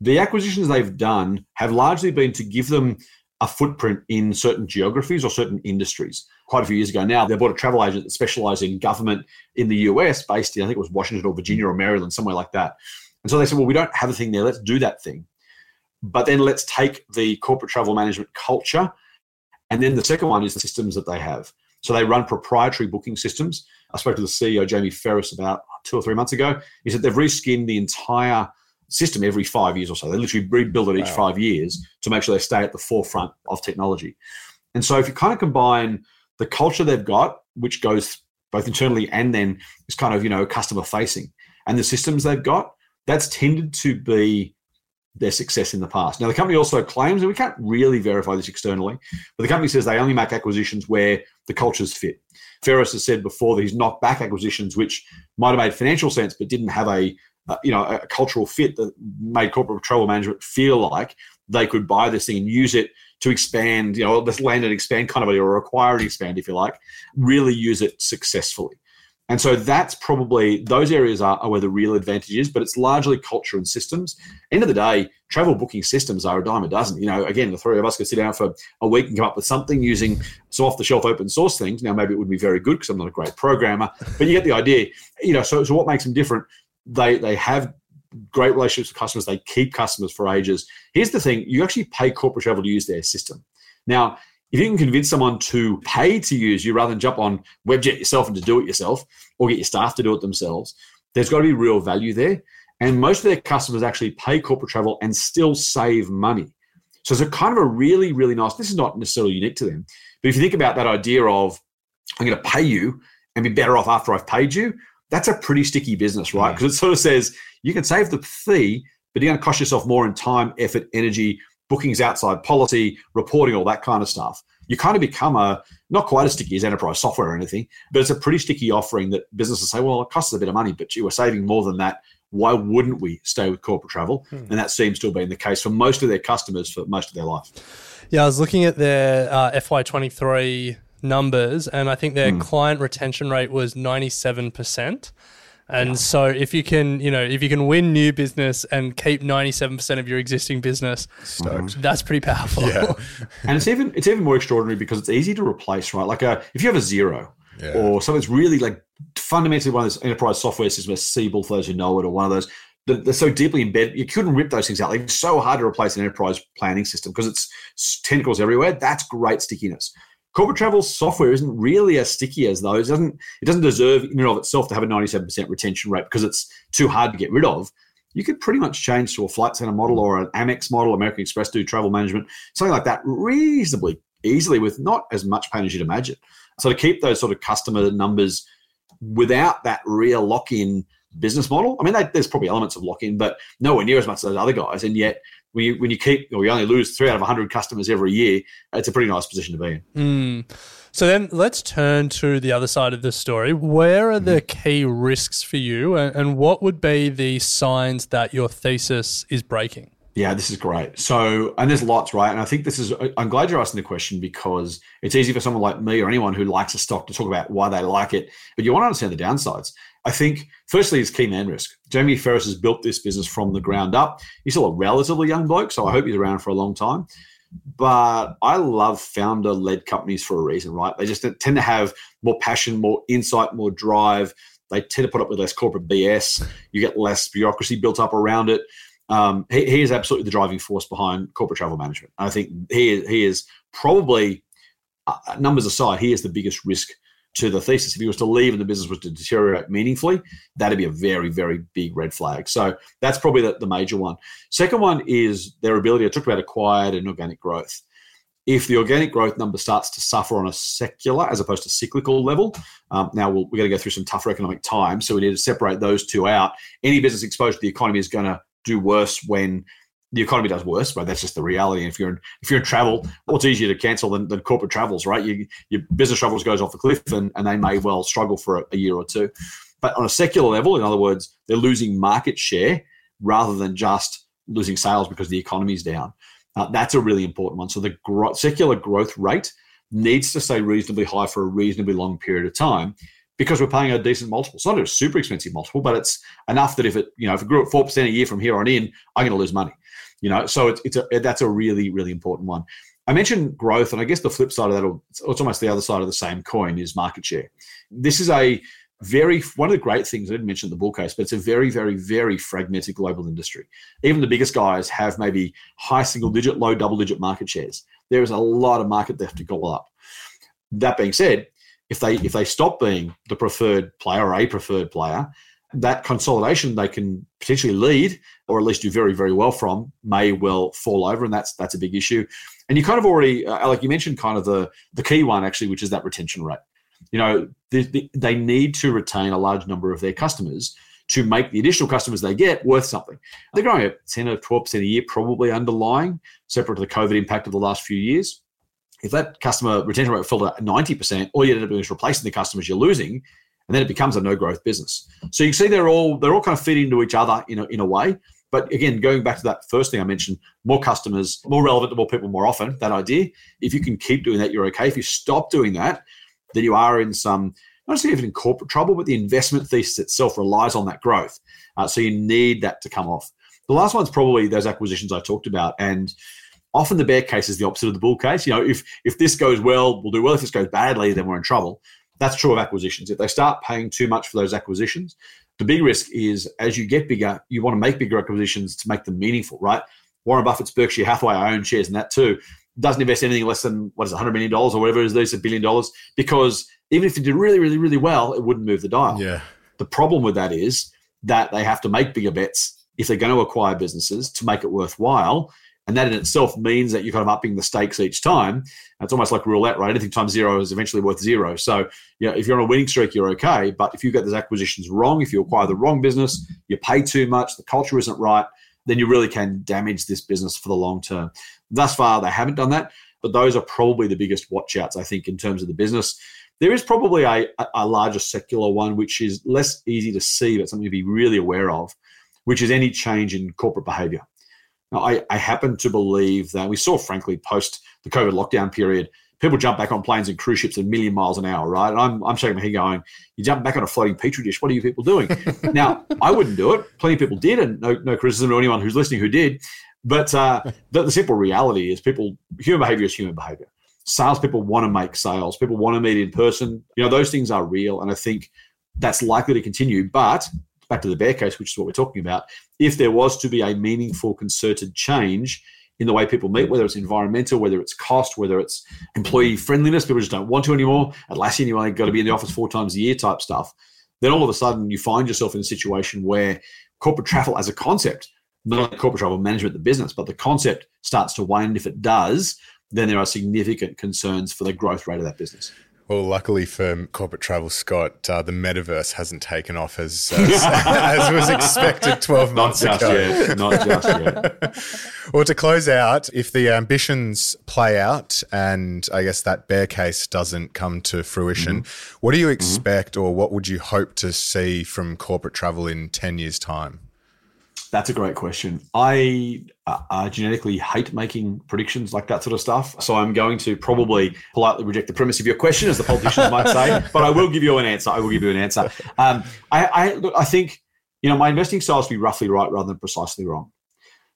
[0.00, 2.96] The acquisitions they've done have largely been to give them
[3.40, 6.24] a footprint in certain geographies or certain industries.
[6.46, 9.26] Quite a few years ago now, they bought a travel agent that specialized in government
[9.56, 12.34] in the US, based in, I think it was Washington or Virginia or Maryland, somewhere
[12.34, 12.76] like that.
[13.24, 14.44] And so they said, well, we don't have a thing there.
[14.44, 15.26] Let's do that thing.
[16.02, 18.90] But then let's take the corporate travel management culture.
[19.70, 21.52] And then the second one is the systems that they have.
[21.82, 23.66] So they run proprietary booking systems.
[23.92, 26.60] I spoke to the CEO, Jamie Pherous, about two or three months ago.
[26.84, 28.48] He said they've reskinned the entire
[28.88, 30.10] system every five years or so.
[30.10, 31.28] They literally rebuild it each wow.
[31.28, 34.16] five years to make sure they stay at the forefront of technology.
[34.74, 36.04] And so if you kind of combine
[36.38, 38.18] the culture they've got, which goes
[38.52, 41.32] both internally and then is kind of, you know, customer facing,
[41.66, 42.72] and the systems they've got,
[43.06, 44.54] that's tended to be
[45.16, 46.20] their success in the past.
[46.20, 48.96] Now, the company also claims, and we can't really verify this externally,
[49.36, 52.22] but the company says they only make acquisitions where the cultures fit.
[52.62, 55.04] Pherous has said before that he's knocked back acquisitions which
[55.36, 57.16] might have made financial sense but didn't have a,
[57.48, 61.16] uh, you know a cultural fit that made corporate travel management feel like
[61.48, 64.72] they could buy this thing and use it to expand, you know, this land and
[64.72, 66.78] expand kind of or acquire and expand, if you like,
[67.16, 68.76] really use it successfully.
[69.30, 72.76] And so that's probably those areas are, are, where the real advantage is, but it's
[72.76, 74.16] largely culture and systems.
[74.50, 77.00] End of the day, travel booking systems are a dime a dozen.
[77.00, 79.26] You know, again, the three of us could sit down for a week and come
[79.26, 81.80] up with something using some off the shelf open source things.
[81.80, 83.88] Now, maybe it would be very good because I'm not a great programmer,
[84.18, 84.88] but you get the idea.
[85.22, 86.44] You know, so, so what makes them different?
[86.84, 87.72] They they have
[88.32, 89.26] great relationships with customers.
[89.26, 90.66] They keep customers for ages.
[90.92, 93.44] Here's the thing: you actually pay corporate travel to use their system.
[93.86, 94.18] Now,
[94.52, 97.98] if you can convince someone to pay to use you rather than jump on Webjet
[97.98, 99.04] yourself and to do it yourself
[99.38, 100.74] or get your staff to do it themselves,
[101.14, 102.42] there's got to be real value there.
[102.80, 106.52] And most of their customers actually pay corporate travel and still save money.
[107.04, 109.66] So it's a kind of a really, really nice, this is not necessarily unique to
[109.66, 109.86] them.
[110.22, 111.60] But if you think about that idea of,
[112.18, 113.00] I'm going to pay you
[113.36, 114.74] and be better off after I've paid you,
[115.10, 116.52] that's a pretty sticky business, right?
[116.52, 119.60] Because it sort of says you can save the fee, but you're going to cost
[119.60, 124.42] yourself more in time, effort, energy, bookings outside policy, reporting, all that kind of stuff.
[124.66, 128.00] You kind of become a not quite as sticky as enterprise software or anything, but
[128.00, 130.72] it's a pretty sticky offering that businesses say, well, it costs a bit of money,
[130.72, 132.02] but you are saving more than that.
[132.30, 134.26] Why wouldn't we stay with corporate travel?
[134.30, 134.36] Hmm.
[134.36, 137.08] And that seems to have been the case for most of their customers for most
[137.08, 138.06] of their life.
[138.10, 142.38] Yeah, I was looking at their uh, FY23 numbers, and I think their hmm.
[142.38, 145.12] client retention rate was 97%.
[145.72, 145.94] And yeah.
[145.94, 149.98] so if you can, you know, if you can win new business and keep 97%
[149.98, 151.80] of your existing business, Stoked.
[151.80, 152.64] that's pretty powerful.
[152.64, 152.92] Yeah.
[153.44, 156.04] and it's even it's even more extraordinary because it's easy to replace, right?
[156.06, 157.30] Like a, uh, if you have a Xero
[157.60, 157.72] yeah.
[157.74, 158.82] or something that's really like
[159.16, 162.24] fundamentally one of those enterprise software systems, Siebel, for those who know it, or one
[162.24, 162.48] of those,
[162.86, 164.90] they're so deeply embedded, you couldn't rip those things out.
[164.90, 168.72] Like, it's so hard to replace an enterprise planning system because it's tentacles everywhere.
[168.72, 169.92] That's great stickiness
[170.32, 172.88] corporate travel software isn't really as sticky as those.
[172.88, 176.04] It doesn't it doesn't deserve in and of itself to have a 97% retention rate
[176.04, 177.70] because it's too hard to get rid of.
[178.14, 181.20] You could pretty much change to a flight center model or an Amex model, American
[181.20, 185.72] Express do travel management, something like that reasonably easily with not as much pain as
[185.72, 186.16] you'd imagine.
[186.58, 188.46] So to keep those sort of customer numbers
[189.00, 190.84] without that real lock-in
[191.18, 194.16] business model, I mean, they, there's probably elements of lock-in, but nowhere near as much
[194.16, 194.84] as those other guys.
[194.84, 197.50] And yet when you, when you keep or you only lose three out of 100
[197.50, 198.40] customers every year,
[198.72, 200.44] it's a pretty nice position to be in.
[200.44, 200.56] Mm.
[200.92, 203.52] So then let's turn to the other side of the story.
[203.52, 204.62] Where are the mm-hmm.
[204.62, 209.42] key risks for you, and, and what would be the signs that your thesis is
[209.42, 209.92] breaking?
[210.16, 210.98] Yeah, this is great.
[210.98, 212.32] So, and there's lots, right?
[212.32, 215.38] And I think this is, I'm glad you're asking the question because it's easy for
[215.38, 218.12] someone like me or anyone who likes a stock to talk about why they like
[218.12, 219.72] it, but you want to understand the downsides.
[220.04, 221.76] I think, firstly, is key man risk.
[221.88, 224.20] Jamie Pherous has built this business from the ground up.
[224.44, 227.06] He's still a relatively young bloke, so I hope he's around for a long time.
[227.76, 230.96] But I love founder led companies for a reason, right?
[230.96, 234.32] They just tend to have more passion, more insight, more drive.
[234.70, 236.46] They tend to put up with less corporate BS.
[236.72, 238.62] You get less bureaucracy built up around it.
[239.08, 242.14] Um, he, he, is absolutely the driving force behind corporate travel management.
[242.16, 244.44] I think he, he is probably,
[245.08, 246.90] uh, numbers aside, he is the biggest risk
[247.34, 247.94] to the thesis.
[247.94, 250.20] If he was to leave and the business was to deteriorate meaningfully,
[250.56, 252.48] that'd be a very, very big red flag.
[252.48, 254.16] So that's probably the, the major one.
[254.50, 256.04] Second one is their ability.
[256.04, 257.80] I talked about acquired and organic growth.
[258.46, 262.24] If the organic growth number starts to suffer on a secular as opposed to cyclical
[262.24, 262.56] level,
[262.90, 265.30] um, now we are going to go through some tougher economic times, so we need
[265.30, 266.52] to separate those two out.
[266.82, 269.64] Any business exposed to the economy is going to do worse when
[270.12, 271.86] the economy does worse, but that's just the reality.
[271.86, 275.06] If you're in, if you're in travel, what's easier to cancel than, than corporate travels,
[275.06, 275.24] right?
[275.24, 278.58] You, your business travels goes off the cliff, and, and they may well struggle for
[278.58, 279.30] a, a year or two.
[279.80, 282.82] But on a secular level, in other words, they're losing market share
[283.22, 286.12] rather than just losing sales because the economy's down.
[286.56, 287.68] Uh, that's a really important one.
[287.68, 289.52] So the gro- secular growth rate
[289.92, 292.94] needs to stay reasonably high for a reasonably long period of time
[293.38, 294.56] because we're paying a decent multiple.
[294.56, 297.42] It's not a super expensive multiple, but it's enough that if it, you know, if
[297.42, 299.72] it grew at 4% a year from here on in, I'm going to lose money
[300.20, 302.64] you know so it's, it's a, that's a really really important one
[303.06, 305.68] i mentioned growth and i guess the flip side of that or it's almost the
[305.68, 307.50] other side of the same coin is market share
[307.90, 308.60] this is a
[309.02, 311.38] very one of the great things I didn't mention the bull case, but it's a
[311.38, 313.66] very, very, very fragmented global industry.
[314.02, 317.84] Even the biggest guys have maybe high single digit, low double digit market shares.
[318.10, 319.86] There is a lot of market left to go up.
[320.72, 321.46] That being said,
[321.88, 325.28] if they if they stop being the preferred player or a preferred player,
[325.74, 330.32] that consolidation they can potentially lead or at least do very very well from may
[330.32, 332.26] well fall over, and that's that's a big issue.
[332.68, 335.44] And you kind of already, uh, like you mentioned, kind of the the key one
[335.44, 336.58] actually, which is that retention rate.
[337.12, 340.76] You know, they, they need to retain a large number of their customers
[341.08, 343.18] to make the additional customers they get worth something.
[343.52, 347.46] They're growing at 10 or 12% a year, probably underlying, separate to the COVID impact
[347.48, 348.42] of the last few years.
[349.02, 352.24] If that customer retention rate fell to 90%, all you end up doing is replacing
[352.24, 353.22] the customers you're losing,
[353.70, 355.08] and then it becomes a no growth business.
[355.30, 357.60] So you can see they're all they're all kind of feeding into each other in
[357.60, 358.16] a, in a way.
[358.50, 361.94] But again, going back to that first thing I mentioned, more customers, more relevant to
[361.94, 363.28] more people more often, that idea.
[363.60, 364.88] If you can keep doing that, you're okay.
[364.88, 366.02] If you stop doing that,
[366.52, 367.54] then you are in some,
[367.86, 371.38] not necessarily even in corporate trouble, but the investment thesis itself relies on that growth.
[371.76, 373.30] Uh, so you need that to come off.
[373.68, 375.74] The last one's probably those acquisitions I talked about.
[375.78, 376.12] And
[376.74, 378.48] often the bear case is the opposite of the bull case.
[378.48, 380.34] You know, if if this goes well, we'll do well.
[380.34, 381.80] If this goes badly, then we're in trouble.
[382.20, 383.10] That's true of acquisitions.
[383.10, 385.16] If they start paying too much for those acquisitions,
[385.58, 388.88] the big risk is as you get bigger, you want to make bigger acquisitions to
[388.88, 389.82] make them meaningful, right?
[390.24, 392.38] Warren Buffett's Berkshire Hathaway, I own shares in that too,
[392.78, 395.34] doesn't invest anything less than what is it, $100 million or whatever it is, these
[395.34, 398.82] a billion dollars, because even if it did really, really, really well, it wouldn't move
[398.82, 399.20] the dial.
[399.20, 399.40] Yeah.
[399.78, 403.34] The problem with that is that they have to make bigger bets if they're going
[403.34, 405.52] to acquire businesses to make it worthwhile.
[405.90, 408.62] And that in itself means that you're kind of upping the stakes each time.
[409.00, 409.90] It's almost like roulette, right?
[409.90, 411.56] Anything times zero is eventually worth zero.
[411.56, 411.88] So,
[412.20, 413.72] you know, if you're on a winning streak, you're okay.
[413.72, 417.02] But if you get those acquisitions wrong, if you acquire the wrong business, you pay
[417.02, 418.46] too much, the culture isn't right,
[418.86, 421.32] then you really can damage this business for the long term.
[421.72, 425.26] Thus far, they haven't done that, but those are probably the biggest watchouts, I think,
[425.26, 426.16] in terms of the business.
[426.60, 430.68] There is probably a, a larger secular one, which is less easy to see, but
[430.68, 431.92] something to be really aware of,
[432.44, 434.20] which is any change in corporate behavior.
[434.92, 439.08] Now, I, I happen to believe that we saw, frankly, post the COVID lockdown period,
[439.40, 441.90] people jump back on planes and cruise ships a million miles an hour, right?
[441.90, 443.02] And I'm, I'm shaking my head going,
[443.36, 444.60] you jump back on a floating petri dish.
[444.60, 445.28] What are you people doing?
[445.72, 446.86] now, I wouldn't do it.
[446.98, 449.62] Plenty of people did, and no, no criticism to anyone who's listening who did.
[450.04, 453.68] But uh, the, the simple reality is people, human behavior is human behavior.
[454.04, 455.56] Salespeople want to make sales.
[455.56, 456.82] People want to meet in person.
[456.96, 458.02] You know, those things are real.
[458.02, 458.50] And I think
[458.98, 460.08] that's likely to continue.
[460.08, 460.48] But
[460.90, 462.44] back to the bear case, which is what we're talking about,
[462.78, 465.62] if there was to be a meaningful, concerted change
[465.98, 468.84] in the way people meet, whether it's environmental, whether it's cost, whether it's
[469.16, 471.12] employee friendliness, people just don't want to anymore.
[471.30, 473.72] Atlassian, you only got to be in the office four times a year type stuff.
[474.20, 476.60] Then all of a sudden, you find yourself in a situation where
[477.00, 478.28] corporate travel as a concept,
[478.64, 481.76] not corporate travel management, the business, but the concept starts to wane.
[481.76, 482.56] If it does,
[482.90, 485.72] then there are significant concerns for the growth rate of that business.
[486.10, 491.32] Well, luckily for corporate travel, Scott, uh, the metaverse hasn't taken off as as, as
[491.32, 493.12] was expected twelve months not ago.
[493.12, 494.76] Yet, not just yet.
[495.32, 500.26] well, to close out, if the ambitions play out, and I guess that bear case
[500.26, 502.16] doesn't come to fruition, mm-hmm.
[502.20, 503.26] what do you expect, mm-hmm.
[503.26, 506.98] or what would you hope to see from corporate travel in ten years' time?
[507.92, 508.80] That's a great question.
[508.94, 513.00] I uh, genetically hate making predictions like that sort of stuff.
[513.02, 516.50] So I'm going to probably politely reject the premise of your question, as the politicians
[516.52, 518.10] might say, but I will give you an answer.
[518.10, 518.90] I will give you an answer.
[519.18, 520.82] Um, I, I, look, I think
[521.22, 523.72] you know my investing style is to be roughly right rather than precisely wrong.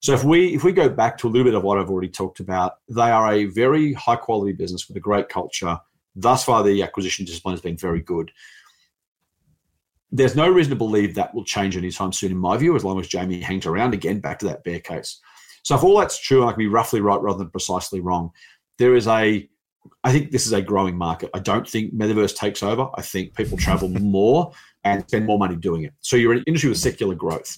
[0.01, 2.09] So if we if we go back to a little bit of what I've already
[2.09, 5.79] talked about, they are a very high quality business with a great culture.
[6.17, 8.33] Thus far, the acquisition discipline has been very good
[10.15, 13.01] there's no reason to believe that will change anytime soon, in my view, as long
[13.01, 13.95] as Jamie hangs around.
[13.95, 15.21] Again, back to that bear case.
[15.65, 18.31] So if all that's true, I can be roughly right rather than precisely wrong.
[18.79, 19.49] There is a,
[20.05, 21.31] I think this is a growing market.
[21.35, 22.89] I don't think metaverse takes over.
[22.95, 24.53] I think people travel more
[24.85, 25.95] and spend more money doing it.
[26.01, 27.57] So you're an industry with secular growth.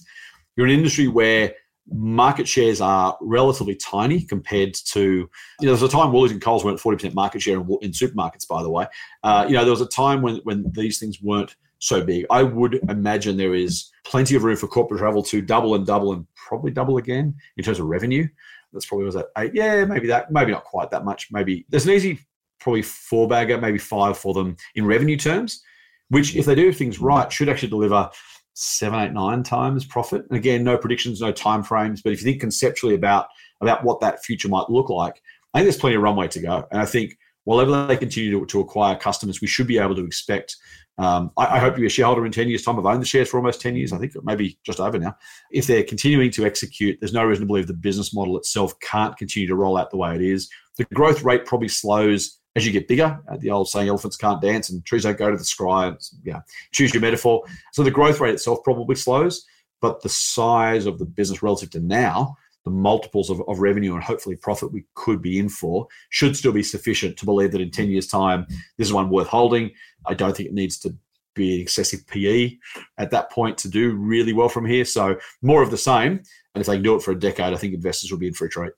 [0.55, 1.53] You're an industry where
[1.89, 5.29] market shares are relatively tiny compared to, you
[5.61, 8.63] know, there's a time Woolies and Coles weren't 40% market share in, in supermarkets, by
[8.63, 8.87] the way.
[9.21, 12.25] Uh, you know, there was a time when, when these things weren't so big.
[12.29, 16.13] I would imagine there is plenty of room for corporate travel to double and double
[16.13, 18.27] and probably double again in terms of revenue.
[18.73, 19.51] That's probably was at eight.
[19.53, 21.27] Yeah, maybe that, maybe not quite that much.
[21.31, 22.19] Maybe there's an easy
[22.59, 25.61] probably four bagger, maybe five for them in revenue terms,
[26.09, 28.09] which if they do things right should actually deliver
[28.53, 30.25] seven, eight, nine times profit.
[30.29, 32.01] And again, no predictions, no time frames.
[32.01, 33.27] But if you think conceptually about
[33.61, 35.21] about what that future might look like,
[35.53, 36.67] I think there's plenty of runway to go.
[36.71, 37.17] And I think
[37.47, 40.57] whatever they continue to, to acquire customers, we should be able to expect
[40.97, 42.79] um, I, I, hope be a shareholder in 10 years' time.
[42.79, 45.15] I've owned the shares for almost 10 years, I think maybe just over now.
[45.51, 49.15] If they're continuing to execute, there's no reason to believe the business model itself can't
[49.15, 50.49] continue to roll out the way it is.
[50.77, 54.41] The growth rate probably slows as you get bigger, uh, the old saying, elephants can't
[54.41, 55.93] dance and trees don't go to the sky.
[56.23, 56.39] Yeah,
[56.71, 57.43] choose your metaphor.
[57.73, 59.45] So the growth rate itself probably slows,
[59.79, 62.35] but the size of the business relative to now,
[62.67, 66.51] the multiples of, of revenue and hopefully profit we could be in for should still
[66.51, 68.45] be sufficient to believe that in 10 years' time,
[68.77, 69.71] this is one worth holding.
[70.05, 70.93] I don't think it needs to
[71.33, 72.57] be an excessive PE
[72.97, 74.83] at that point to do really well from here.
[74.83, 76.21] So more of the same.
[76.53, 78.33] And if they can do it for a decade, I think investors will be in
[78.33, 78.73] for a treat.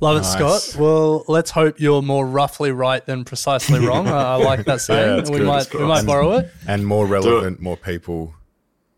[0.00, 0.32] Love it, nice.
[0.32, 0.80] Scott.
[0.80, 4.08] Well, let's hope you're more roughly right than precisely wrong.
[4.08, 5.26] I like that saying.
[5.26, 5.46] yeah, we good.
[5.46, 6.50] might we might borrow it.
[6.66, 8.34] And more relevant, more people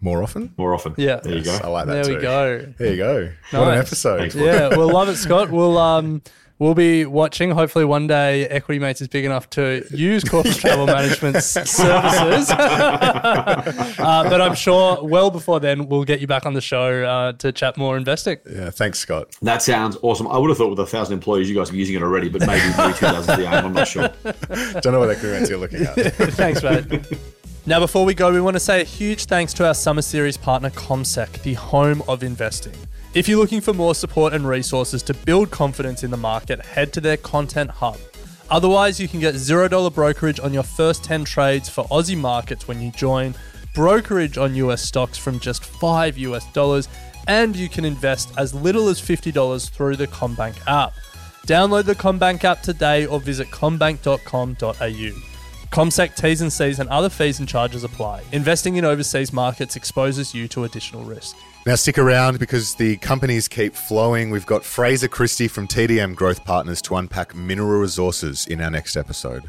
[0.03, 0.53] more often?
[0.59, 0.95] More often.
[0.99, 1.21] Yeah.
[1.21, 1.59] There you go.
[1.63, 2.17] I like that There too.
[2.17, 2.75] we go.
[2.79, 3.23] There you go.
[3.25, 3.53] Nice.
[3.53, 4.35] What an episode.
[4.35, 5.51] Yeah, we'll love it, Scott.
[5.51, 6.23] We'll um
[6.59, 7.51] we'll be watching.
[7.51, 12.51] Hopefully one day Equity Mates is big enough to use corporate travel management's services.
[12.51, 17.33] uh, but I'm sure well before then we'll get you back on the show uh,
[17.35, 18.39] to chat more investing.
[18.51, 19.37] Yeah, thanks, Scott.
[19.43, 20.27] That sounds awesome.
[20.29, 22.41] I would have thought with a thousand employees you guys are using it already, but
[22.47, 23.65] maybe maybe two thousand the aim.
[23.67, 24.09] I'm not sure.
[24.81, 25.95] Don't know what Equity Mates you're looking at.
[26.35, 26.87] thanks, mate.
[27.65, 30.37] Now, before we go, we want to say a huge thanks to our Summer Series
[30.37, 32.75] partner, CommSec, the home of investing.
[33.15, 36.93] If you're looking for more support and resources to build confidence in the market, head
[36.95, 37.99] to their content hub.
[38.51, 42.81] Otherwise, you can get $0 brokerage on your first 10 trades for Aussie markets when
[42.83, 43.33] you join,
[43.77, 46.89] brokerage on US stocks from just 5 US dollars,
[47.29, 50.95] and you can invest as little as $50 through the CommBank app.
[51.47, 55.32] Download the CommBank app today or visit commbank.com.au.
[55.73, 58.23] CommSec T's and C's and other fees and charges apply.
[58.33, 61.35] Investing in overseas markets exposes you to additional risk.
[61.65, 64.31] Now, stick around because the companies keep flowing.
[64.31, 68.97] We've got Fraser Christie from TDM Growth Partners to unpack mineral resources in our next
[68.97, 69.49] episode.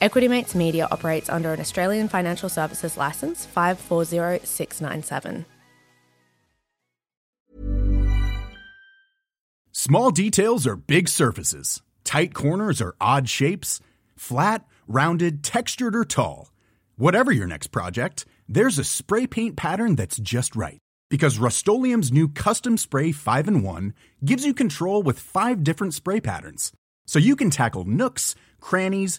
[0.00, 5.44] Equity Mates Media operates under an Australian Financial Services Licence 540697.
[9.72, 13.80] Small details are big surfaces, tight corners are odd shapes,
[14.16, 16.52] flat, rounded, textured, or tall.
[16.96, 20.78] Whatever your next project, there's a spray paint pattern that's just right.
[21.10, 22.02] Because Rust-Oleum
[22.34, 23.94] Custom Spray 5 in 1
[24.24, 26.70] gives you control with five different spray patterns.
[27.06, 29.18] So you can tackle nooks, crannies,